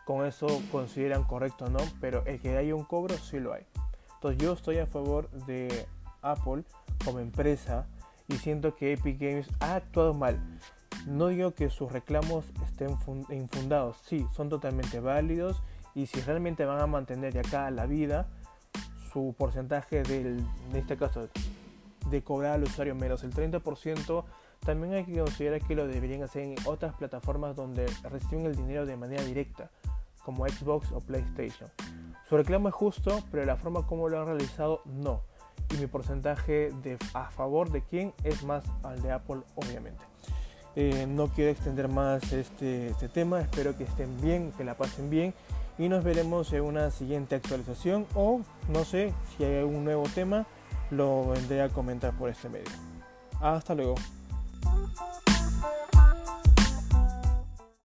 con 0.06 0.26
eso 0.26 0.48
consideran 0.72 1.24
correcto 1.24 1.66
o 1.66 1.70
no, 1.70 1.80
pero 2.02 2.26
el 2.26 2.42
que 2.42 2.58
haya 2.58 2.76
un 2.76 2.84
cobro 2.84 3.18
sí 3.18 3.40
lo 3.40 3.54
hay. 3.54 3.66
Entonces 4.16 4.42
yo 4.42 4.52
estoy 4.52 4.80
a 4.80 4.88
favor 4.88 5.30
de 5.32 5.86
Apple 6.22 6.64
como 7.06 7.20
empresa 7.20 7.88
y 8.28 8.36
siento 8.36 8.76
que 8.76 8.94
Epic 8.94 9.20
Games 9.20 9.50
ha 9.62 9.76
actuado 9.76 10.14
mal. 10.14 10.38
No 11.08 11.28
digo 11.28 11.52
que 11.52 11.70
sus 11.70 11.92
reclamos 11.92 12.46
estén 12.66 12.98
infundados, 13.30 13.98
sí, 14.04 14.28
son 14.34 14.50
totalmente 14.50 15.00
válidos 15.00 15.64
y 15.94 16.06
si 16.06 16.22
realmente 16.22 16.66
van 16.66 16.80
a 16.80 16.88
mantener 16.88 17.34
de 17.34 17.40
acá 17.40 17.70
la 17.72 17.86
vida, 17.86 18.28
su 19.12 19.36
porcentaje 19.38 20.04
del, 20.04 20.46
en 20.70 20.76
este 20.76 20.98
caso 20.98 21.28
de 22.10 22.24
cobrar 22.24 22.54
al 22.54 22.64
usuario 22.64 22.96
menos 22.96 23.24
el 23.24 23.34
30%, 23.34 24.24
también 24.66 24.94
hay 24.94 25.06
que 25.06 25.18
considerar 25.18 25.62
que 25.62 25.76
lo 25.76 25.88
deberían 25.88 26.24
hacer 26.24 26.44
en 26.44 26.56
otras 26.66 26.94
plataformas 26.96 27.56
donde 27.56 27.86
reciben 28.04 28.46
el 28.46 28.56
dinero 28.56 28.86
de 28.86 28.96
manera 28.96 29.24
directa, 29.24 29.70
como 30.24 30.48
Xbox 30.48 30.92
o 30.92 31.00
PlayStation. 31.00 31.70
Su 32.30 32.38
reclamo 32.38 32.70
es 32.70 32.76
justo, 32.76 33.22
pero 33.32 33.44
la 33.44 33.58
forma 33.58 33.86
como 33.86 34.08
lo 34.08 34.20
han 34.20 34.28
realizado 34.28 34.82
no. 34.86 35.24
Y 35.74 35.78
mi 35.78 35.88
porcentaje 35.88 36.72
de, 36.84 36.98
a 37.14 37.30
favor 37.32 37.72
de 37.72 37.82
quién 37.84 38.14
es 38.24 38.44
más 38.44 38.64
al 38.84 39.02
de 39.02 39.12
Apple, 39.12 39.42
obviamente. 39.56 40.04
Eh, 40.76 41.06
no 41.08 41.28
quiero 41.28 41.52
extender 41.52 41.90
más 41.90 42.32
este, 42.32 42.88
este 42.88 43.10
tema, 43.10 43.42
espero 43.42 43.76
que 43.76 43.84
estén 43.84 44.22
bien, 44.22 44.54
que 44.54 44.64
la 44.64 44.78
pasen 44.78 45.10
bien 45.10 45.34
y 45.82 45.90
nos 45.90 46.04
veremos 46.04 46.54
en 46.54 46.62
una 46.62 46.92
siguiente 46.92 47.34
actualización 47.34 48.06
o 48.14 48.42
no 48.70 48.86
sé 48.86 49.14
si 49.36 49.44
hay 49.44 49.58
algún 49.58 49.84
nuevo 49.84 50.04
tema 50.14 50.46
lo 50.92 51.30
vendré 51.30 51.64
a 51.64 51.70
comentar 51.70 52.14
por 52.14 52.30
este 52.30 52.50
medio. 52.50 52.70
Hasta 53.40 53.74
luego. 53.74 53.96